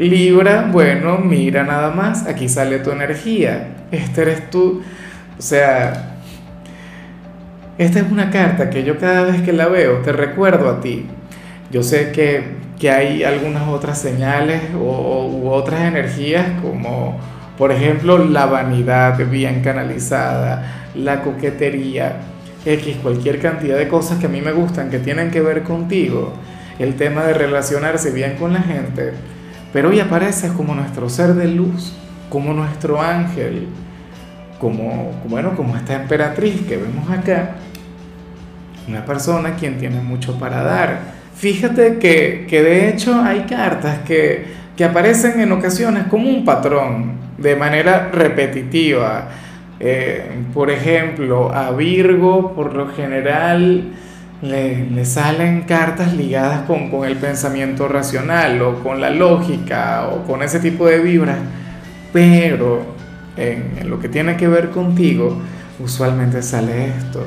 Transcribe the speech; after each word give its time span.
Libra, 0.00 0.68
bueno, 0.70 1.18
mira 1.18 1.64
nada 1.64 1.90
más, 1.90 2.26
aquí 2.26 2.48
sale 2.48 2.78
tu 2.78 2.90
energía. 2.90 3.68
Este 3.90 4.22
eres 4.22 4.50
tú. 4.50 4.82
O 5.38 5.42
sea, 5.42 6.16
esta 7.78 8.00
es 8.00 8.10
una 8.10 8.30
carta 8.30 8.70
que 8.70 8.84
yo 8.84 8.98
cada 8.98 9.24
vez 9.24 9.42
que 9.42 9.52
la 9.52 9.68
veo 9.68 9.98
te 9.98 10.12
recuerdo 10.12 10.68
a 10.68 10.80
ti. 10.80 11.06
Yo 11.70 11.82
sé 11.82 12.12
que, 12.12 12.58
hay 12.88 13.24
algunas 13.24 13.66
otras 13.68 14.00
señales 14.00 14.62
o, 14.78 15.26
u 15.26 15.48
otras 15.50 15.80
energías 15.80 16.46
como, 16.62 17.18
por 17.56 17.72
ejemplo, 17.72 18.18
la 18.18 18.46
vanidad 18.46 19.18
bien 19.28 19.62
canalizada, 19.62 20.90
la 20.94 21.22
coquetería, 21.22 22.18
X, 22.64 22.98
cualquier 23.02 23.40
cantidad 23.40 23.76
de 23.76 23.88
cosas 23.88 24.18
que 24.18 24.26
a 24.26 24.28
mí 24.28 24.40
me 24.40 24.52
gustan, 24.52 24.90
que 24.90 25.00
tienen 25.00 25.32
que 25.32 25.40
ver 25.40 25.64
contigo. 25.64 26.34
El 26.78 26.94
tema 26.94 27.24
de 27.24 27.34
relacionarse 27.34 28.12
bien 28.12 28.36
con 28.36 28.52
la 28.52 28.60
gente 28.60 29.12
pero 29.72 29.90
hoy 29.90 30.00
apareces 30.00 30.52
como 30.52 30.74
nuestro 30.74 31.08
ser 31.08 31.34
de 31.34 31.48
luz, 31.48 31.92
como 32.30 32.52
nuestro 32.52 33.00
ángel, 33.00 33.68
como, 34.58 35.12
bueno, 35.28 35.54
como 35.54 35.76
esta 35.76 35.94
emperatriz 35.94 36.62
que 36.66 36.76
vemos 36.76 37.10
acá, 37.10 37.56
una 38.88 39.04
persona 39.04 39.54
quien 39.54 39.78
tiene 39.78 40.00
mucho 40.00 40.38
para 40.38 40.62
dar. 40.62 41.18
Fíjate 41.34 41.98
que, 41.98 42.46
de 42.50 42.88
hecho 42.88 43.20
hay 43.22 43.40
cartas 43.42 44.00
que, 44.00 44.46
que, 44.76 44.84
aparecen 44.84 45.40
en 45.40 45.52
ocasiones 45.52 46.04
como 46.04 46.28
un 46.28 46.44
patrón, 46.44 47.12
de 47.36 47.54
manera 47.54 48.10
repetitiva. 48.12 49.28
Eh, 49.78 50.24
por 50.52 50.70
ejemplo, 50.70 51.54
a 51.54 51.70
Virgo, 51.70 52.54
por 52.54 52.74
lo 52.74 52.88
general, 52.88 53.84
le, 54.42 55.04
salen 55.04 55.62
cartas 55.62 56.14
ligadas 56.14 56.62
con, 56.62 56.90
el 57.04 57.16
pensamiento 57.16 57.88
racional 57.88 58.60
o 58.62 58.82
con 58.82 59.00
la 59.00 59.10
lógica 59.10 60.08
o 60.08 60.24
con 60.24 60.42
ese 60.42 60.60
tipo 60.60 60.86
de 60.86 61.00
vibras, 61.00 61.38
pero 62.12 62.94
en, 63.36 63.88
lo 63.88 63.98
que 63.98 64.08
tiene 64.08 64.36
que 64.36 64.48
ver 64.48 64.70
contigo, 64.70 65.38
usualmente 65.80 66.42
sale 66.42 66.88
esto, 66.88 67.24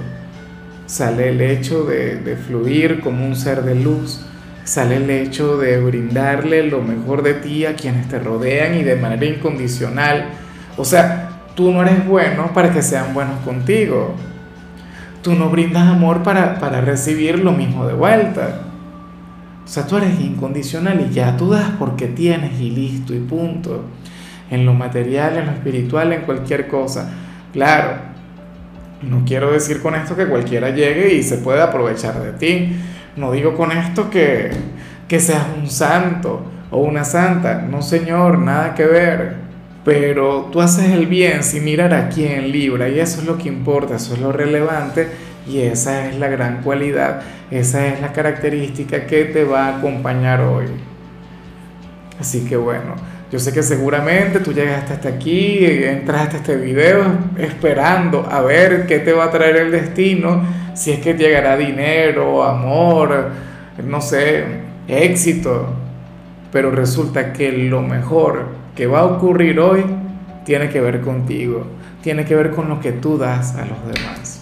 sale 0.85 1.29
el 1.29 1.41
hecho 1.41 1.83
de, 1.83 2.17
de 2.17 2.35
fluir 2.35 3.01
como 3.01 3.25
un 3.25 3.35
ser 3.35 3.63
de 3.63 3.75
luz, 3.75 4.25
sale 4.63 4.97
el 4.97 5.09
hecho 5.09 5.57
de 5.57 5.79
brindarle 5.81 6.63
lo 6.63 6.81
mejor 6.81 7.23
de 7.23 7.33
ti 7.33 7.65
a 7.65 7.75
quienes 7.75 8.07
te 8.07 8.19
rodean 8.19 8.75
y 8.75 8.83
de 8.83 8.95
manera 8.95 9.25
incondicional. 9.25 10.29
O 10.77 10.85
sea, 10.85 11.29
tú 11.55 11.71
no 11.71 11.81
eres 11.81 12.05
bueno 12.05 12.51
para 12.53 12.71
que 12.71 12.81
sean 12.81 13.13
buenos 13.13 13.39
contigo 13.43 14.15
tú 15.21 15.35
no 15.35 15.49
brindas 15.49 15.87
amor 15.87 16.23
para, 16.23 16.81
recibir 16.81 17.39
lo 17.39 17.51
mismo 17.51 17.85
de 17.85 17.93
vuelta. 17.93 18.61
O 19.63 19.67
sea, 19.67 19.85
tú 19.85 19.97
eres 19.97 20.19
incondicional 20.19 21.07
y 21.09 21.13
ya 21.13 21.37
tú 21.37 21.51
das 21.51 21.71
porque 21.79 22.07
tienes 22.07 22.59
y 22.59 22.71
listo 22.71 23.13
y 23.13 23.19
punto. 23.19 23.85
En 24.49 24.65
lo 24.65 24.73
material, 24.73 25.37
en 25.37 25.45
lo 25.45 25.51
espiritual, 25.53 26.11
en 26.11 26.21
cualquier 26.21 26.67
cosa. 26.67 27.09
Claro, 27.53 27.93
no 29.01 29.23
quiero 29.25 29.51
decir 29.51 29.81
con 29.81 29.95
esto 29.95 30.15
que 30.15 30.27
cualquiera 30.27 30.71
llegue 30.71 31.13
y 31.13 31.23
se 31.23 31.37
pueda 31.37 31.65
aprovechar 31.65 32.21
de 32.21 32.33
ti. 32.33 32.75
No 33.15 33.31
digo 33.31 33.55
con 33.55 33.71
esto 33.71 34.09
que, 34.09 34.51
que 35.07 35.19
seas 35.19 35.45
un 35.57 35.69
santo 35.69 36.41
o 36.69 36.79
una 36.79 37.03
santa. 37.03 37.61
No, 37.61 37.81
señor, 37.81 38.39
nada 38.39 38.75
que 38.75 38.85
ver 38.85 39.40
pero 39.83 40.49
tú 40.51 40.61
haces 40.61 40.91
el 40.91 41.07
bien 41.07 41.43
sin 41.43 41.63
mirar 41.63 41.93
a 41.93 42.09
quién 42.09 42.51
libra 42.51 42.89
y 42.89 42.99
eso 42.99 43.21
es 43.21 43.27
lo 43.27 43.37
que 43.37 43.49
importa, 43.49 43.95
eso 43.95 44.13
es 44.13 44.19
lo 44.19 44.31
relevante 44.31 45.07
y 45.47 45.59
esa 45.59 46.07
es 46.07 46.17
la 46.17 46.27
gran 46.27 46.61
cualidad, 46.61 47.21
esa 47.49 47.87
es 47.87 47.99
la 47.99 48.13
característica 48.13 49.07
que 49.07 49.25
te 49.25 49.43
va 49.43 49.65
a 49.65 49.77
acompañar 49.77 50.41
hoy. 50.41 50.65
Así 52.19 52.45
que 52.45 52.55
bueno, 52.55 52.95
yo 53.31 53.39
sé 53.39 53.51
que 53.51 53.63
seguramente 53.63 54.39
tú 54.39 54.53
llegaste 54.53 54.93
hasta 54.93 55.09
aquí, 55.09 55.65
entraste 55.65 56.35
a 56.35 56.39
este 56.39 56.57
video 56.57 57.03
esperando 57.39 58.27
a 58.29 58.41
ver 58.41 58.85
qué 58.85 58.99
te 58.99 59.13
va 59.13 59.25
a 59.25 59.31
traer 59.31 59.55
el 59.55 59.71
destino, 59.71 60.43
si 60.75 60.91
es 60.91 60.99
que 60.99 61.15
llegará 61.15 61.57
dinero, 61.57 62.43
amor, 62.43 63.29
no 63.83 63.99
sé, 63.99 64.43
éxito, 64.87 65.73
pero 66.51 66.69
resulta 66.69 67.33
que 67.33 67.51
lo 67.51 67.81
mejor 67.81 68.60
que 68.75 68.87
va 68.87 69.01
a 69.01 69.05
ocurrir 69.05 69.59
hoy 69.59 69.83
tiene 70.45 70.69
que 70.69 70.81
ver 70.81 71.01
contigo, 71.01 71.65
tiene 72.01 72.25
que 72.25 72.35
ver 72.35 72.51
con 72.51 72.69
lo 72.69 72.79
que 72.79 72.91
tú 72.91 73.17
das 73.17 73.55
a 73.55 73.65
los 73.65 73.77
demás. 73.85 74.41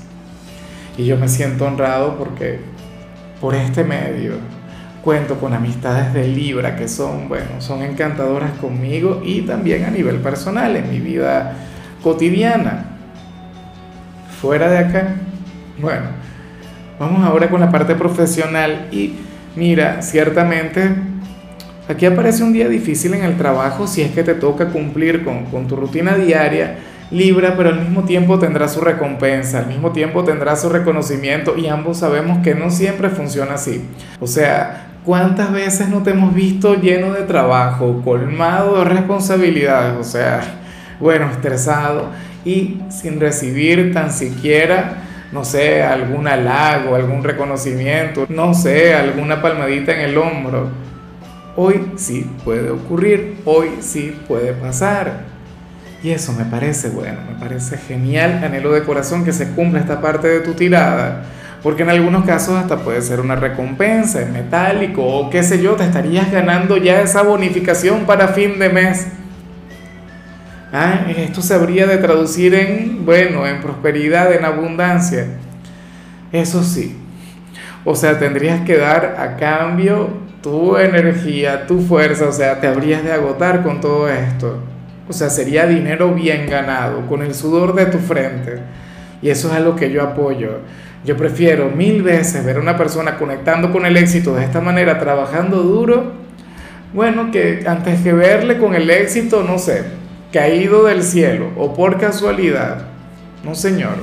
Y 0.98 1.06
yo 1.06 1.18
me 1.18 1.28
siento 1.28 1.66
honrado 1.66 2.18
porque 2.18 2.60
por 3.40 3.56
este 3.56 3.84
medio 3.84 4.34
cuento 5.04 5.40
con 5.40 5.54
amistades 5.54 6.14
de 6.14 6.28
Libra 6.28 6.76
que 6.76 6.88
son, 6.88 7.30
bueno, 7.30 7.60
son 7.60 7.82
encantadoras 7.82 8.52
conmigo 8.60 9.22
y 9.24 9.42
también 9.42 9.86
a 9.86 9.90
nivel 9.90 10.18
personal, 10.18 10.76
en 10.76 10.90
mi 10.90 11.00
vida 11.00 11.54
cotidiana. 12.04 12.86
Fuera 14.42 14.70
de 14.70 14.78
acá, 14.78 15.16
bueno, 15.82 16.08
vamos 17.00 17.26
ahora 17.26 17.50
con 17.50 17.62
la 17.62 17.72
parte 17.72 17.96
profesional 17.96 18.88
y 18.92 19.16
mira, 19.56 20.02
ciertamente 20.02 20.96
Aquí 21.90 22.06
aparece 22.06 22.44
un 22.44 22.54
día 22.54 22.70
difícil 22.70 23.16
en 23.16 23.24
el 23.24 23.36
trabajo 23.36 23.88
si 23.88 24.04
es 24.04 24.12
que 24.12 24.22
te 24.22 24.36
toca 24.36 24.68
cumplir 24.68 25.26
con, 25.26 25.68
tu 25.68 25.76
rutina 25.76 26.14
diaria, 26.14 26.78
Libra, 27.10 27.56
pero 27.58 27.70
al 27.70 27.80
mismo 27.80 28.04
tiempo 28.04 28.38
tendrá 28.38 28.68
su 28.68 28.80
recompensa, 28.80 29.58
al 29.58 29.66
mismo 29.66 29.92
tiempo 29.92 30.24
tendrá 30.24 30.56
su 30.56 30.70
reconocimiento 30.70 31.58
y 31.58 31.66
ambos 31.66 31.98
sabemos 31.98 32.44
que 32.44 32.54
no 32.54 32.70
siempre 32.70 33.10
funciona 33.10 33.56
así. 33.56 33.84
O 34.20 34.28
sea, 34.28 34.90
¿cuántas 35.04 35.52
veces 35.52 35.90
no 35.90 36.04
te 36.04 36.12
hemos 36.12 36.36
visto 36.36 36.76
lleno 36.76 37.14
de 37.14 37.24
trabajo, 37.24 38.04
colmado 38.06 38.78
de 38.78 38.84
responsabilidades? 38.84 39.96
O 40.00 40.04
sea, 40.04 40.42
bueno, 41.00 41.28
estresado 41.32 42.10
y 42.46 42.82
sin 42.90 43.20
recibir 43.20 43.92
tan 43.92 44.12
siquiera 44.12 45.06
no 45.32 45.46
sé, 45.46 45.84
algún 45.84 46.28
halago, 46.28 46.96
algún 46.96 47.24
reconocimiento, 47.24 48.26
no 48.30 48.54
sé, 48.56 48.96
alguna 48.96 49.42
palmadita 49.42 49.94
en 49.94 50.02
el 50.02 50.18
hombro. 50.18 50.70
Hoy 51.56 51.94
sí 51.98 52.30
puede 52.44 52.70
ocurrir, 52.70 53.38
hoy 53.46 53.70
sí 53.82 54.18
puede 54.28 54.54
pasar. 54.54 55.26
Y 56.02 56.12
eso 56.12 56.32
me 56.34 56.46
parece 56.46 56.90
bueno, 56.90 57.20
me 57.28 57.38
parece 57.38 57.78
genial, 57.78 58.42
anhelo 58.44 58.72
de 58.72 58.84
corazón 58.84 59.26
que 59.26 59.34
se 59.34 59.50
cumpla 59.50 59.82
esta 59.82 60.00
parte 60.00 60.30
de 60.30 60.40
tu 60.40 60.54
tirada, 60.54 61.26
porque 61.62 61.84
en 61.84 61.90
algunos 61.90 62.24
casos 62.24 62.56
hasta 62.56 62.78
puede 62.78 63.02
ser 63.02 63.20
una 63.20 63.36
recompensa 63.36 64.22
en 64.22 64.32
metálico 64.32 65.04
o 65.04 65.30
qué 65.30 65.44
sé 65.44 65.62
yo, 65.62 65.76
te 65.76 65.84
estarías 65.84 66.32
ganando 66.32 66.78
ya 66.78 67.02
esa 67.02 67.22
bonificación 67.24 68.06
para 68.06 68.30
fin 68.30 68.60
de 68.60 68.70
mes. 68.70 69.08
Ah, 70.72 71.08
esto 71.10 71.42
se 71.42 71.54
habría 71.54 71.86
de 71.88 71.98
traducir 71.98 72.54
en, 72.54 73.06
bueno, 73.06 73.46
en 73.46 73.60
prosperidad, 73.60 74.32
en 74.34 74.46
abundancia. 74.46 75.26
Eso 76.32 76.64
sí. 76.64 76.96
O 77.84 77.96
sea, 77.96 78.20
tendrías 78.20 78.62
que 78.62 78.78
dar 78.78 79.18
a 79.20 79.36
cambio 79.36 80.29
tu 80.42 80.78
energía, 80.78 81.68
tu 81.68 81.82
fuerza, 81.82 82.28
o 82.28 82.32
sea, 82.32 82.60
te 82.60 82.68
habrías 82.68 83.04
de 83.04 83.12
agotar 83.12 83.64
con 83.64 83.82
todo 83.82 84.10
esto. 84.10 84.60
O 85.08 85.14
sea, 85.14 85.30
sería 85.30 85.66
dinero 85.66 86.14
bien 86.14 86.48
ganado, 86.48 87.08
con 87.08 87.22
el 87.22 87.34
sudor 87.34 87.74
de 87.74 87.88
tu 87.88 87.98
frente. 87.98 88.60
Y 89.22 89.30
eso 89.30 89.50
es 89.50 89.56
algo 89.56 89.76
que 89.76 89.92
yo 89.92 90.04
apoyo. 90.04 90.60
Yo 91.04 91.18
prefiero 91.18 91.70
mil 91.70 92.04
veces 92.04 92.46
ver 92.46 92.58
a 92.58 92.62
una 92.62 92.78
persona 92.78 93.18
conectando 93.18 93.72
con 93.72 93.86
el 93.86 93.98
éxito 93.98 94.36
de 94.36 94.44
esta 94.44 94.62
manera, 94.62 95.00
trabajando 95.00 95.64
duro, 95.64 96.12
bueno, 96.94 97.32
que 97.32 97.64
antes 97.68 98.02
que 98.02 98.14
verle 98.14 98.58
con 98.58 98.76
el 98.76 98.90
éxito, 98.90 99.44
no 99.44 99.60
sé, 99.60 99.84
caído 100.34 100.86
del 100.86 101.04
cielo 101.04 101.52
o 101.58 101.74
por 101.74 102.00
casualidad. 102.00 102.84
No, 103.44 103.56
señor. 103.56 103.96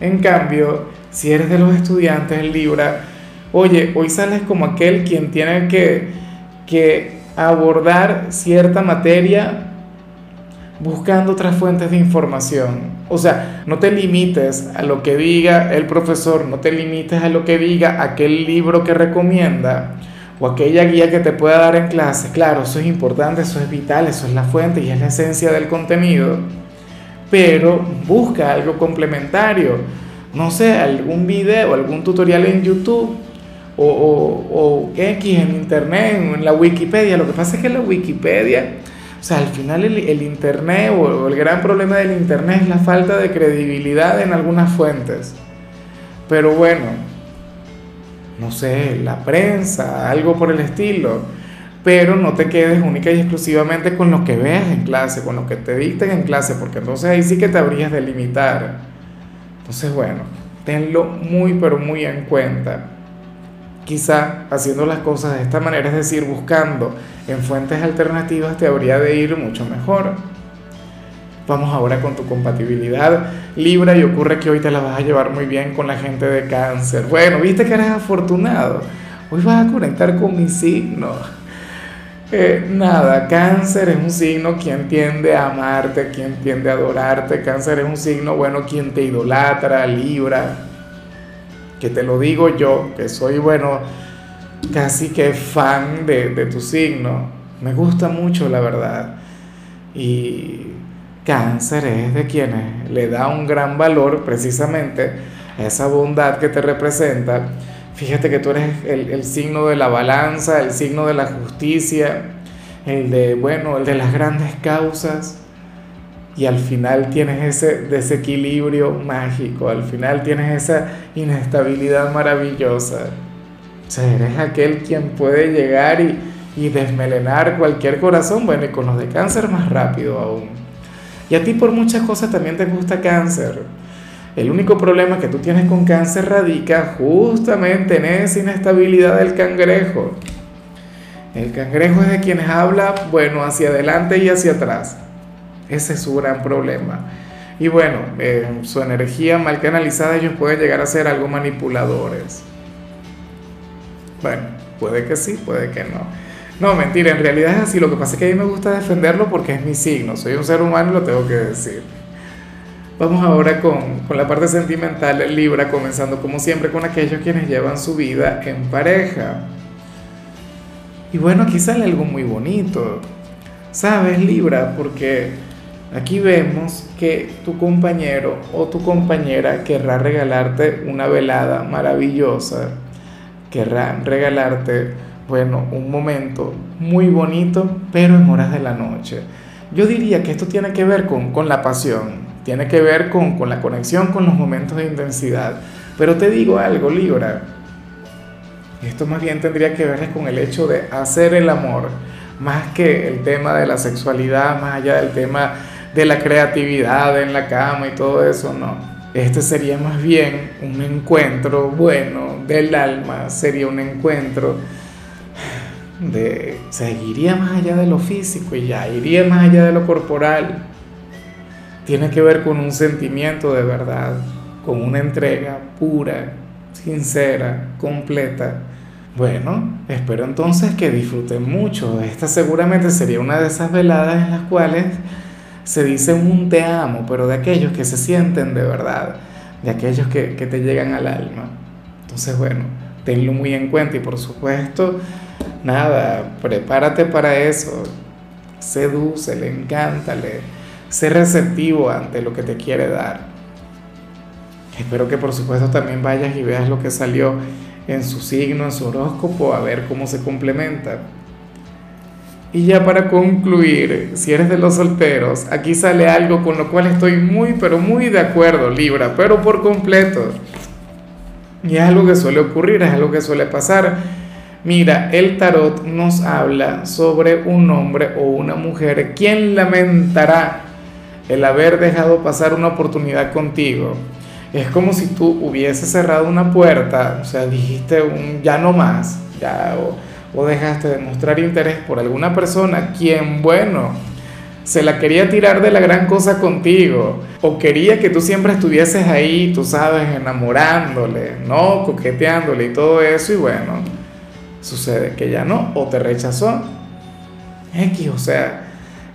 En 0.00 0.18
cambio, 0.18 0.86
si 1.10 1.32
eres 1.32 1.50
de 1.50 1.58
los 1.58 1.74
estudiantes 1.74 2.38
en 2.38 2.52
Libra, 2.52 3.04
oye, 3.52 3.92
hoy 3.94 4.10
sales 4.10 4.42
como 4.42 4.64
aquel 4.64 5.04
quien 5.04 5.30
tiene 5.30 5.68
que, 5.68 6.08
que 6.66 7.20
abordar 7.36 8.26
cierta 8.30 8.82
materia 8.82 9.66
buscando 10.80 11.32
otras 11.32 11.56
fuentes 11.56 11.90
de 11.90 11.98
información. 11.98 13.00
O 13.08 13.18
sea, 13.18 13.62
no 13.66 13.78
te 13.78 13.90
limites 13.90 14.70
a 14.74 14.82
lo 14.82 15.02
que 15.02 15.16
diga 15.16 15.74
el 15.74 15.86
profesor, 15.86 16.46
no 16.46 16.58
te 16.60 16.72
limites 16.72 17.22
a 17.22 17.28
lo 17.28 17.44
que 17.44 17.58
diga 17.58 18.02
aquel 18.02 18.46
libro 18.46 18.82
que 18.82 18.94
recomienda. 18.94 19.96
o 20.42 20.46
aquella 20.46 20.84
guía 20.84 21.10
que 21.10 21.20
te 21.20 21.32
pueda 21.32 21.58
dar 21.58 21.76
en 21.76 21.88
clase. 21.88 22.30
Claro, 22.32 22.62
eso 22.62 22.78
es 22.78 22.86
importante, 22.86 23.42
eso 23.42 23.60
es 23.60 23.68
vital, 23.68 24.06
eso 24.06 24.26
es 24.26 24.32
la 24.32 24.44
fuente 24.44 24.80
y 24.80 24.88
es 24.88 24.98
la 24.98 25.08
esencia 25.08 25.52
del 25.52 25.68
contenido, 25.68 26.38
pero 27.30 27.84
busca 28.06 28.52
algo 28.52 28.78
complementario. 28.78 29.72
No 30.32 30.50
sé, 30.50 30.78
algún 30.78 31.26
video, 31.26 31.74
algún 31.74 32.02
tutorial 32.02 32.46
en 32.46 32.62
YouTube 32.62 33.18
o, 33.76 33.86
o, 33.86 34.48
o 34.52 34.92
X 34.96 35.38
en 35.38 35.50
Internet, 35.50 36.34
en 36.36 36.44
la 36.44 36.52
Wikipedia. 36.52 37.16
Lo 37.16 37.26
que 37.26 37.32
pasa 37.32 37.56
es 37.56 37.62
que 37.62 37.68
la 37.68 37.80
Wikipedia, 37.80 38.74
o 39.20 39.22
sea, 39.22 39.38
al 39.38 39.48
final 39.48 39.84
el, 39.84 39.98
el 39.98 40.22
Internet 40.22 40.92
o 40.98 41.28
el 41.28 41.36
gran 41.36 41.60
problema 41.62 41.96
del 41.96 42.12
Internet 42.12 42.62
es 42.62 42.68
la 42.68 42.78
falta 42.78 43.16
de 43.16 43.30
credibilidad 43.30 44.20
en 44.20 44.32
algunas 44.32 44.72
fuentes. 44.72 45.34
Pero 46.28 46.54
bueno, 46.54 46.86
no 48.38 48.50
sé, 48.50 49.00
la 49.02 49.24
prensa, 49.24 50.10
algo 50.10 50.36
por 50.36 50.50
el 50.50 50.60
estilo. 50.60 51.40
Pero 51.82 52.14
no 52.14 52.34
te 52.34 52.46
quedes 52.46 52.82
única 52.82 53.10
y 53.10 53.20
exclusivamente 53.20 53.96
con 53.96 54.10
lo 54.10 54.22
que 54.22 54.36
veas 54.36 54.70
en 54.70 54.84
clase, 54.84 55.22
con 55.22 55.36
lo 55.36 55.46
que 55.46 55.56
te 55.56 55.76
dicten 55.76 56.10
en 56.10 56.22
clase, 56.24 56.56
porque 56.56 56.78
entonces 56.78 57.08
ahí 57.08 57.22
sí 57.22 57.38
que 57.38 57.48
te 57.48 57.56
habrías 57.56 57.90
de 57.90 58.02
limitar. 58.02 58.80
Entonces, 59.60 59.92
bueno, 59.94 60.20
tenlo 60.66 61.04
muy, 61.04 61.54
pero 61.54 61.78
muy 61.78 62.04
en 62.04 62.26
cuenta. 62.26 62.84
Quizá 63.90 64.44
haciendo 64.50 64.86
las 64.86 65.00
cosas 65.00 65.34
de 65.34 65.42
esta 65.42 65.58
manera, 65.58 65.88
es 65.88 65.96
decir, 65.96 66.22
buscando 66.22 66.94
en 67.26 67.38
fuentes 67.38 67.82
alternativas, 67.82 68.56
te 68.56 68.68
habría 68.68 69.00
de 69.00 69.16
ir 69.16 69.36
mucho 69.36 69.64
mejor. 69.64 70.12
Vamos 71.48 71.74
ahora 71.74 72.00
con 72.00 72.14
tu 72.14 72.24
compatibilidad 72.24 73.32
Libra 73.56 73.96
y 73.96 74.04
ocurre 74.04 74.38
que 74.38 74.48
hoy 74.48 74.60
te 74.60 74.70
la 74.70 74.78
vas 74.78 74.96
a 74.96 75.02
llevar 75.02 75.30
muy 75.30 75.46
bien 75.46 75.74
con 75.74 75.88
la 75.88 75.96
gente 75.96 76.24
de 76.24 76.46
cáncer. 76.46 77.06
Bueno, 77.10 77.40
viste 77.40 77.64
que 77.64 77.74
eres 77.74 77.88
afortunado. 77.88 78.80
Hoy 79.28 79.42
vas 79.42 79.66
a 79.66 79.72
conectar 79.72 80.16
con 80.16 80.36
mi 80.36 80.48
signo. 80.48 81.10
Eh, 82.30 82.64
nada, 82.70 83.26
cáncer 83.26 83.88
es 83.88 83.96
un 83.96 84.10
signo 84.12 84.56
quien 84.56 84.86
tiende 84.86 85.34
a 85.34 85.50
amarte, 85.50 86.10
quien 86.10 86.36
tiende 86.36 86.70
a 86.70 86.74
adorarte. 86.74 87.42
Cáncer 87.42 87.80
es 87.80 87.86
un 87.86 87.96
signo, 87.96 88.36
bueno, 88.36 88.64
quien 88.64 88.94
te 88.94 89.02
idolatra, 89.02 89.84
Libra. 89.84 90.69
Que 91.80 91.90
te 91.90 92.02
lo 92.02 92.18
digo 92.18 92.56
yo, 92.56 92.92
que 92.96 93.08
soy, 93.08 93.38
bueno, 93.38 93.80
casi 94.72 95.08
que 95.08 95.32
fan 95.32 96.06
de, 96.06 96.30
de 96.30 96.46
tu 96.46 96.60
signo. 96.60 97.30
Me 97.60 97.74
gusta 97.74 98.08
mucho, 98.08 98.48
la 98.48 98.60
verdad. 98.60 99.16
Y 99.94 100.66
Cáncer 101.24 101.84
es 101.86 102.14
de 102.14 102.26
quienes 102.26 102.90
le 102.90 103.08
da 103.08 103.28
un 103.28 103.46
gran 103.46 103.76
valor 103.76 104.24
precisamente 104.24 105.12
a 105.58 105.66
esa 105.66 105.86
bondad 105.86 106.38
que 106.38 106.48
te 106.48 106.60
representa. 106.60 107.48
Fíjate 107.94 108.30
que 108.30 108.38
tú 108.38 108.50
eres 108.50 108.84
el, 108.86 109.10
el, 109.10 109.24
signo 109.24 109.66
de 109.66 109.76
la 109.76 109.88
balanza, 109.88 110.60
el 110.60 110.70
signo 110.72 111.06
de 111.06 111.14
la 111.14 111.26
justicia, 111.26 112.22
el 112.86 113.10
de, 113.10 113.34
bueno, 113.34 113.76
el 113.76 113.84
de 113.84 113.94
las 113.94 114.12
grandes 114.12 114.54
causas. 114.62 115.38
Y 116.36 116.46
al 116.46 116.58
final 116.58 117.10
tienes 117.10 117.42
ese 117.42 117.82
desequilibrio 117.82 118.92
mágico, 118.92 119.68
al 119.68 119.82
final 119.82 120.22
tienes 120.22 120.62
esa 120.62 120.88
inestabilidad 121.14 122.12
maravillosa. 122.14 123.06
O 123.86 123.90
sea, 123.90 124.04
eres 124.14 124.38
aquel 124.38 124.78
quien 124.78 125.10
puede 125.10 125.52
llegar 125.52 126.00
y, 126.00 126.18
desmelenar 126.56 127.56
cualquier 127.56 127.98
corazón, 128.00 128.44
bueno, 128.44 128.66
y 128.66 128.68
con 128.68 128.84
los 128.84 128.98
de 128.98 129.08
cáncer 129.08 129.48
más 129.48 129.70
rápido 129.70 130.18
aún. 130.18 130.50
Y 131.30 131.34
a 131.34 131.42
ti 131.42 131.54
por 131.54 131.72
muchas 131.72 132.02
cosas 132.02 132.30
también 132.30 132.56
te 132.56 132.66
gusta 132.66 133.00
cáncer. 133.00 133.62
El 134.36 134.50
único 134.50 134.76
problema 134.76 135.18
que 135.18 135.28
tú 135.28 135.38
tienes 135.38 135.68
con 135.68 135.84
cáncer 135.84 136.28
radica 136.28 136.96
justamente 136.98 137.96
en 137.96 138.04
esa 138.04 138.40
inestabilidad 138.40 139.18
del 139.18 139.34
cangrejo. 139.34 140.12
El 141.34 141.52
cangrejo 141.52 142.02
es 142.02 142.10
de 142.10 142.20
quienes 142.20 142.48
habla, 142.48 142.94
bueno, 143.10 143.42
hacia 143.42 143.70
adelante 143.70 144.18
y 144.18 144.28
hacia 144.28 144.52
atrás. 144.52 144.96
Ese 145.70 145.94
es 145.94 146.02
su 146.02 146.16
gran 146.16 146.42
problema. 146.42 147.06
Y 147.58 147.68
bueno, 147.68 147.98
eh, 148.18 148.48
su 148.62 148.80
energía 148.80 149.38
mal 149.38 149.60
canalizada 149.60 150.16
ellos 150.16 150.32
pueden 150.38 150.58
llegar 150.58 150.80
a 150.80 150.86
ser 150.86 151.06
algo 151.06 151.28
manipuladores. 151.28 152.42
Bueno, 154.22 154.42
puede 154.78 155.04
que 155.04 155.14
sí, 155.14 155.40
puede 155.44 155.70
que 155.70 155.84
no. 155.84 156.06
No, 156.58 156.74
mentira, 156.74 157.12
en 157.12 157.18
realidad 157.18 157.56
es 157.56 157.68
así. 157.68 157.80
Lo 157.80 157.88
que 157.88 157.96
pasa 157.96 158.14
es 158.14 158.18
que 158.18 158.26
a 158.26 158.28
mí 158.28 158.34
me 158.34 158.44
gusta 158.44 158.70
defenderlo 158.72 159.28
porque 159.28 159.54
es 159.54 159.64
mi 159.64 159.74
signo. 159.74 160.16
Soy 160.16 160.34
un 160.34 160.44
ser 160.44 160.60
humano 160.60 160.90
y 160.90 160.94
lo 160.94 161.02
tengo 161.02 161.26
que 161.26 161.34
decir. 161.34 161.82
Vamos 162.98 163.24
ahora 163.24 163.60
con, 163.60 164.00
con 164.00 164.16
la 164.16 164.26
parte 164.26 164.46
sentimental 164.46 165.34
Libra, 165.34 165.70
comenzando 165.70 166.20
como 166.20 166.38
siempre 166.38 166.70
con 166.70 166.84
aquellos 166.84 167.22
quienes 167.22 167.48
llevan 167.48 167.78
su 167.78 167.96
vida 167.96 168.42
en 168.44 168.64
pareja. 168.64 169.40
Y 171.12 171.18
bueno, 171.18 171.44
aquí 171.44 171.58
sale 171.58 171.84
algo 171.84 172.04
muy 172.04 172.22
bonito. 172.22 173.00
¿Sabes, 173.72 174.18
Libra? 174.18 174.74
Porque 174.76 175.30
aquí 175.94 176.20
vemos 176.20 176.88
que 176.98 177.30
tu 177.44 177.58
compañero 177.58 178.38
o 178.54 178.66
tu 178.66 178.82
compañera 178.82 179.64
querrá 179.64 179.98
regalarte 179.98 180.84
una 180.86 181.06
velada 181.06 181.62
maravillosa. 181.64 182.70
Querrá 183.50 183.98
regalarte 184.04 184.94
bueno, 185.30 185.64
un 185.70 185.90
momento 185.90 186.52
muy 186.80 187.06
bonito, 187.08 187.78
pero 187.92 188.16
en 188.16 188.28
horas 188.28 188.52
de 188.52 188.58
la 188.58 188.74
noche. 188.74 189.22
Yo 189.72 189.86
diría 189.86 190.22
que 190.24 190.32
esto 190.32 190.46
tiene 190.46 190.72
que 190.72 190.84
ver 190.84 191.06
con, 191.06 191.32
con 191.32 191.48
la 191.48 191.62
pasión, 191.62 192.28
tiene 192.44 192.66
que 192.66 192.80
ver 192.80 193.10
con, 193.10 193.38
con 193.38 193.48
la 193.48 193.62
conexión 193.62 194.08
con 194.08 194.26
los 194.26 194.34
momentos 194.34 194.76
de 194.76 194.86
intensidad. 194.86 195.60
Pero 195.96 196.16
te 196.16 196.30
digo 196.30 196.58
algo, 196.58 196.90
Libra, 196.90 197.42
esto 198.82 199.06
más 199.06 199.22
bien 199.22 199.40
tendría 199.40 199.74
que 199.74 199.86
ver 199.86 200.08
con 200.10 200.26
el 200.26 200.38
hecho 200.38 200.66
de 200.66 200.86
hacer 200.90 201.34
el 201.34 201.48
amor, 201.48 201.90
más 202.40 202.68
que 202.74 203.06
el 203.06 203.22
tema 203.22 203.54
de 203.54 203.66
la 203.66 203.78
sexualidad, 203.78 204.60
más 204.60 204.76
allá 204.76 204.96
del 205.00 205.10
tema 205.10 205.54
de 205.94 206.04
la 206.04 206.18
creatividad 206.18 207.20
en 207.20 207.32
la 207.32 207.48
cama 207.48 207.88
y 207.88 207.94
todo 207.94 208.28
eso, 208.28 208.52
no. 208.52 208.76
Este 209.12 209.42
sería 209.42 209.76
más 209.76 210.00
bien 210.00 210.52
un 210.62 210.80
encuentro 210.82 211.68
bueno 211.70 212.44
del 212.46 212.74
alma, 212.74 213.28
sería 213.28 213.66
un 213.66 213.80
encuentro 213.80 214.56
de, 216.00 216.58
se 216.70 216.92
iría 216.92 217.34
más 217.34 217.52
allá 217.58 217.76
de 217.76 217.86
lo 217.86 217.98
físico 217.98 218.54
y 218.54 218.68
ya, 218.68 218.88
iría 218.88 219.24
más 219.24 219.48
allá 219.48 219.64
de 219.64 219.72
lo 219.72 219.86
corporal. 219.86 220.64
Tiene 221.86 222.10
que 222.10 222.22
ver 222.22 222.44
con 222.44 222.60
un 222.60 222.70
sentimiento 222.70 223.52
de 223.52 223.64
verdad, 223.64 224.14
con 224.64 224.80
una 224.80 225.00
entrega 225.00 225.58
pura, 225.78 226.32
sincera, 226.72 227.70
completa. 227.78 228.62
Bueno, 229.16 229.80
espero 229.88 230.24
entonces 230.24 230.74
que 230.76 230.90
disfruten 230.90 231.50
mucho. 231.50 232.00
Esta 232.00 232.28
seguramente 232.28 232.90
sería 232.90 233.18
una 233.18 233.40
de 233.40 233.48
esas 233.48 233.72
veladas 233.72 234.24
en 234.24 234.30
las 234.30 234.42
cuales 234.42 234.86
se 235.70 235.84
dice 235.84 236.12
un 236.12 236.48
te 236.48 236.64
amo, 236.64 237.04
pero 237.06 237.28
de 237.28 237.34
aquellos 237.34 237.70
que 237.70 237.84
se 237.84 237.96
sienten 237.96 238.54
de 238.54 238.62
verdad, 238.64 239.14
de 239.62 239.70
aquellos 239.70 240.08
que, 240.08 240.34
que 240.34 240.48
te 240.48 240.64
llegan 240.64 240.94
al 240.94 241.06
alma. 241.06 241.44
Entonces, 242.02 242.36
bueno, 242.36 242.64
tenlo 243.04 243.32
muy 243.32 243.54
en 243.54 243.68
cuenta 243.68 243.96
y 243.96 244.00
por 244.00 244.18
supuesto 244.18 244.98
nada, 245.62 246.24
prepárate 246.42 247.04
para 247.04 247.36
eso, 247.36 247.84
sedúcele, 248.58 249.46
encántale, 249.46 250.40
sé 250.88 251.08
receptivo 251.08 251.88
ante 251.88 252.20
lo 252.20 252.32
que 252.32 252.42
te 252.42 252.56
quiere 252.56 252.88
dar. 252.88 253.20
Espero 254.76 255.06
que 255.06 255.18
por 255.18 255.32
supuesto 255.32 255.70
también 255.70 256.02
vayas 256.02 256.34
y 256.34 256.42
veas 256.42 256.68
lo 256.68 256.82
que 256.82 256.90
salió 256.90 257.34
en 257.86 258.02
su 258.02 258.18
signo, 258.18 258.64
en 258.64 258.72
su 258.72 258.88
horóscopo, 258.88 259.54
a 259.54 259.60
ver 259.60 259.86
cómo 259.86 260.08
se 260.08 260.20
complementa. 260.20 260.98
Y 262.52 262.66
ya 262.66 262.84
para 262.84 263.08
concluir, 263.08 264.12
si 264.14 264.32
eres 264.32 264.48
de 264.48 264.58
los 264.58 264.74
solteros, 264.74 265.46
aquí 265.50 265.74
sale 265.74 266.08
algo 266.08 266.42
con 266.42 266.58
lo 266.58 266.70
cual 266.70 266.86
estoy 266.86 267.16
muy, 267.16 267.54
pero 267.60 267.78
muy 267.78 268.08
de 268.08 268.18
acuerdo, 268.18 268.70
Libra, 268.70 269.14
pero 269.16 269.40
por 269.40 269.62
completo. 269.62 270.32
Y 271.62 271.76
es 271.76 271.82
algo 271.82 272.06
que 272.06 272.16
suele 272.16 272.40
ocurrir, 272.40 272.82
es 272.82 272.92
algo 272.92 273.10
que 273.10 273.20
suele 273.20 273.46
pasar 273.46 273.98
Mira, 274.62 275.08
el 275.10 275.38
tarot 275.38 275.84
nos 275.86 276.20
habla 276.20 276.84
sobre 276.84 277.42
un 277.44 277.70
hombre 277.70 278.10
o 278.18 278.24
una 278.24 278.56
mujer 278.56 279.14
quien 279.14 279.54
lamentará 279.54 280.60
el 281.30 281.42
haber 281.44 281.80
dejado 281.80 282.18
pasar 282.18 282.52
una 282.52 282.66
oportunidad 282.66 283.32
contigo. 283.32 283.94
Es 284.52 284.66
como 284.68 284.92
si 284.92 285.06
tú 285.06 285.28
hubieses 285.42 285.90
cerrado 285.90 286.28
una 286.28 286.52
puerta, 286.52 287.20
o 287.22 287.24
sea, 287.24 287.46
dijiste 287.46 288.02
un 288.02 288.42
ya 288.42 288.58
no 288.58 288.74
más, 288.74 289.18
ya, 289.40 289.76
o, 289.80 289.96
o 290.34 290.46
dejaste 290.46 290.88
de 290.88 290.98
mostrar 290.98 291.38
interés 291.38 291.76
por 291.86 291.98
alguna 291.98 292.34
persona 292.34 292.92
quien, 292.96 293.42
bueno, 293.42 293.90
se 294.64 294.82
la 294.82 294.98
quería 294.98 295.28
tirar 295.28 295.60
de 295.62 295.70
la 295.70 295.80
gran 295.80 296.06
cosa 296.06 296.38
contigo, 296.38 297.22
o 297.40 297.58
quería 297.58 297.98
que 297.98 298.10
tú 298.10 298.20
siempre 298.20 298.52
estuvieses 298.52 299.08
ahí, 299.08 299.52
tú 299.54 299.64
sabes, 299.64 300.08
enamorándole, 300.14 301.36
¿no? 301.46 301.84
Coqueteándole 301.84 302.66
y 302.66 302.72
todo 302.72 303.02
eso, 303.02 303.32
y 303.32 303.36
bueno 303.36 304.00
sucede 304.60 305.14
que 305.16 305.30
ya 305.30 305.44
no, 305.44 305.72
o 305.74 305.88
te 305.88 305.98
rechazó. 305.98 306.62
X, 307.74 308.08
o 308.08 308.18
sea, 308.18 308.64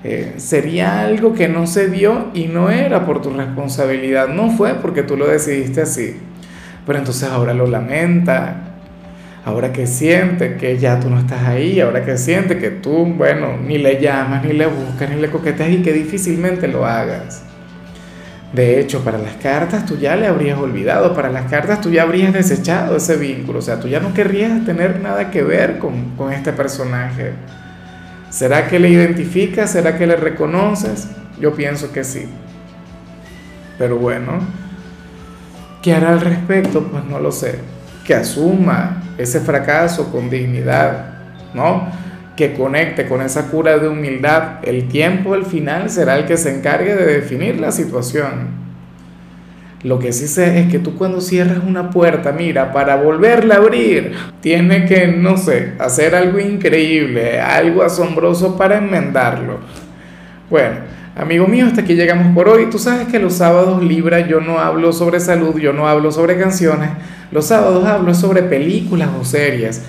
eh, 0.04 0.34
sería 0.38 1.02
algo 1.02 1.34
que 1.34 1.48
no 1.48 1.68
se 1.68 1.90
dio 1.90 2.28
y 2.34 2.46
no 2.46 2.70
era 2.70 3.06
por 3.06 3.22
tu 3.22 3.32
responsabilidad, 3.32 4.28
no 4.30 4.52
fue 4.52 4.76
porque 4.76 5.04
tú 5.04 5.18
lo 5.18 5.28
decidiste 5.28 5.82
así. 5.82 6.18
Pero 6.86 7.00
entonces 7.00 7.30
ahora 7.30 7.54
lo 7.54 7.68
lamenta, 7.68 8.75
ahora 9.46 9.72
que 9.72 9.86
siente 9.86 10.56
que 10.58 10.80
ya 10.80 11.00
tú 11.00 11.08
no 11.10 11.20
estás 11.20 11.44
ahí, 11.44 11.80
ahora 11.80 12.04
que 12.04 12.18
siente 12.18 12.58
que 12.58 12.72
tú, 12.72 13.06
bueno, 13.06 13.58
ni 13.58 13.78
le 13.78 14.02
llamas, 14.02 14.44
ni 14.44 14.54
le 14.54 14.66
buscas, 14.66 15.08
ni 15.12 15.22
le 15.22 15.30
coqueteas 15.30 15.70
y 15.70 15.84
que 15.84 15.94
difícilmente 15.94 16.68
lo 16.68 16.86
hagas. 16.86 17.44
De 18.54 18.80
hecho, 18.80 19.04
para 19.04 19.20
las 19.20 19.34
cartas 19.34 19.86
tú 19.86 19.98
ya 19.98 20.16
le 20.16 20.26
habrías 20.26 20.58
olvidado, 20.58 21.14
para 21.14 21.30
las 21.30 21.46
cartas 21.46 21.80
tú 21.80 21.92
ya 21.92 22.02
habrías 22.04 22.34
desechado 22.34 22.96
ese 22.96 23.18
vínculo, 23.18 23.60
o 23.60 23.62
sea, 23.62 23.80
tú 23.80 23.88
ya 23.88 24.00
no 24.00 24.16
querrías 24.16 24.66
tener 24.66 25.00
nada 25.00 25.30
que 25.30 25.44
ver 25.44 25.78
con, 25.78 26.16
con 26.18 26.34
este 26.34 26.52
personaje. 26.52 27.34
¿Será 28.32 28.68
que 28.68 28.80
le 28.80 28.90
identificas? 28.90 29.72
¿Será 29.72 29.96
que 29.96 30.08
le 30.08 30.16
reconoces? 30.16 31.08
Yo 31.40 31.54
pienso 31.54 31.92
que 31.92 32.04
sí. 32.04 32.26
Pero 33.78 33.98
bueno, 33.98 34.40
¿qué 35.84 35.94
hará 35.94 36.10
al 36.10 36.22
respecto? 36.22 36.82
Pues 36.84 37.04
no 37.06 37.20
lo 37.20 37.32
sé. 37.32 37.60
Que 38.06 38.16
asuma 38.16 39.04
ese 39.18 39.40
fracaso 39.40 40.12
con 40.12 40.30
dignidad, 40.30 41.14
¿no? 41.54 41.88
Que 42.36 42.54
conecte 42.54 43.08
con 43.08 43.22
esa 43.22 43.48
cura 43.48 43.78
de 43.78 43.88
humildad. 43.88 44.60
El 44.64 44.88
tiempo 44.88 45.34
al 45.34 45.46
final 45.46 45.90
será 45.90 46.18
el 46.18 46.26
que 46.26 46.38
se 46.38 46.56
encargue 46.56 46.96
de 46.96 47.06
definir 47.06 47.60
la 47.60 47.72
situación. 47.72 48.66
Lo 49.84 50.00
que 50.00 50.12
sí 50.14 50.28
sé 50.28 50.60
es 50.60 50.68
que 50.72 50.80
tú 50.80 50.96
cuando 50.96 51.22
cierras 51.22 51.60
una 51.64 51.92
puerta, 51.92 52.32
mira, 52.32 52.74
para 52.74 52.96
volverla 52.96 53.56
a 53.56 53.58
abrir, 53.60 54.14
tiene 54.42 54.86
que, 54.86 55.06
no 55.08 55.38
sé, 55.38 55.74
hacer 55.78 56.16
algo 56.16 56.40
increíble, 56.40 57.40
algo 57.40 57.84
asombroso 57.84 58.58
para 58.58 58.80
enmendarlo. 58.80 59.60
Bueno, 60.50 60.78
amigo 61.16 61.48
mío, 61.48 61.66
hasta 61.66 61.82
aquí 61.82 61.96
llegamos 61.96 62.34
por 62.36 62.50
hoy. 62.50 62.68
Tú 62.70 62.78
sabes 62.78 63.08
que 63.08 63.20
los 63.20 63.34
sábados 63.34 63.84
Libra 63.84 64.28
yo 64.28 64.42
no 64.42 64.60
hablo 64.60 64.94
sobre 64.94 65.20
salud, 65.20 65.58
yo 65.58 65.74
no 65.74 65.88
hablo 65.88 66.12
sobre 66.12 66.38
canciones. 66.38 66.90
Los 67.32 67.48
sábados 67.48 67.86
hablo 67.86 68.14
sobre 68.14 68.44
películas 68.44 69.10
o 69.20 69.24
series. 69.24 69.82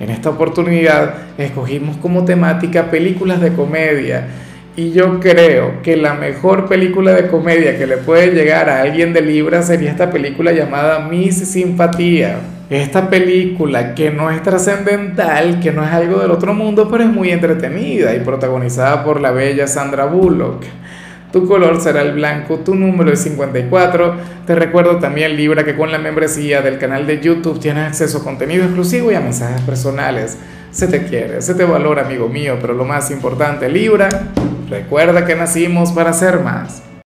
En 0.00 0.10
esta 0.10 0.30
oportunidad 0.30 1.14
escogimos 1.38 1.96
como 1.98 2.24
temática 2.24 2.90
películas 2.90 3.40
de 3.40 3.52
comedia 3.52 4.26
y 4.74 4.92
yo 4.92 5.20
creo 5.20 5.82
que 5.82 5.96
la 5.96 6.14
mejor 6.14 6.66
película 6.66 7.12
de 7.12 7.28
comedia 7.28 7.78
que 7.78 7.86
le 7.86 7.98
puede 7.98 8.32
llegar 8.32 8.68
a 8.70 8.80
alguien 8.80 9.12
de 9.12 9.20
Libra 9.20 9.62
sería 9.62 9.90
esta 9.90 10.10
película 10.10 10.52
llamada 10.52 11.08
Miss 11.08 11.36
Simpatía. 11.48 12.38
Esta 12.72 13.10
película 13.10 13.94
que 13.94 14.10
no 14.10 14.30
es 14.30 14.42
trascendental, 14.42 15.60
que 15.60 15.72
no 15.72 15.84
es 15.84 15.92
algo 15.92 16.20
del 16.20 16.30
otro 16.30 16.54
mundo, 16.54 16.88
pero 16.90 17.04
es 17.04 17.10
muy 17.10 17.30
entretenida 17.30 18.14
y 18.14 18.20
protagonizada 18.20 19.04
por 19.04 19.20
la 19.20 19.30
bella 19.30 19.66
Sandra 19.66 20.06
Bullock. 20.06 20.64
Tu 21.32 21.46
color 21.46 21.82
será 21.82 22.00
el 22.00 22.12
blanco, 22.12 22.60
tu 22.60 22.74
número 22.74 23.12
es 23.12 23.20
54. 23.20 24.14
Te 24.46 24.54
recuerdo 24.54 24.96
también, 24.96 25.36
Libra, 25.36 25.64
que 25.64 25.76
con 25.76 25.92
la 25.92 25.98
membresía 25.98 26.62
del 26.62 26.78
canal 26.78 27.06
de 27.06 27.20
YouTube 27.20 27.60
tienes 27.60 27.88
acceso 27.88 28.18
a 28.18 28.24
contenido 28.24 28.64
exclusivo 28.64 29.12
y 29.12 29.16
a 29.16 29.20
mensajes 29.20 29.60
personales. 29.60 30.38
Se 30.70 30.88
te 30.88 31.04
quiere, 31.04 31.42
se 31.42 31.54
te 31.54 31.64
valora, 31.64 32.06
amigo 32.06 32.30
mío, 32.30 32.56
pero 32.58 32.72
lo 32.72 32.86
más 32.86 33.10
importante, 33.10 33.68
Libra, 33.68 34.08
Recuerda 34.72 35.26
que 35.26 35.34
nacimos 35.34 35.92
para 35.92 36.14
ser 36.14 36.40
más. 36.40 36.82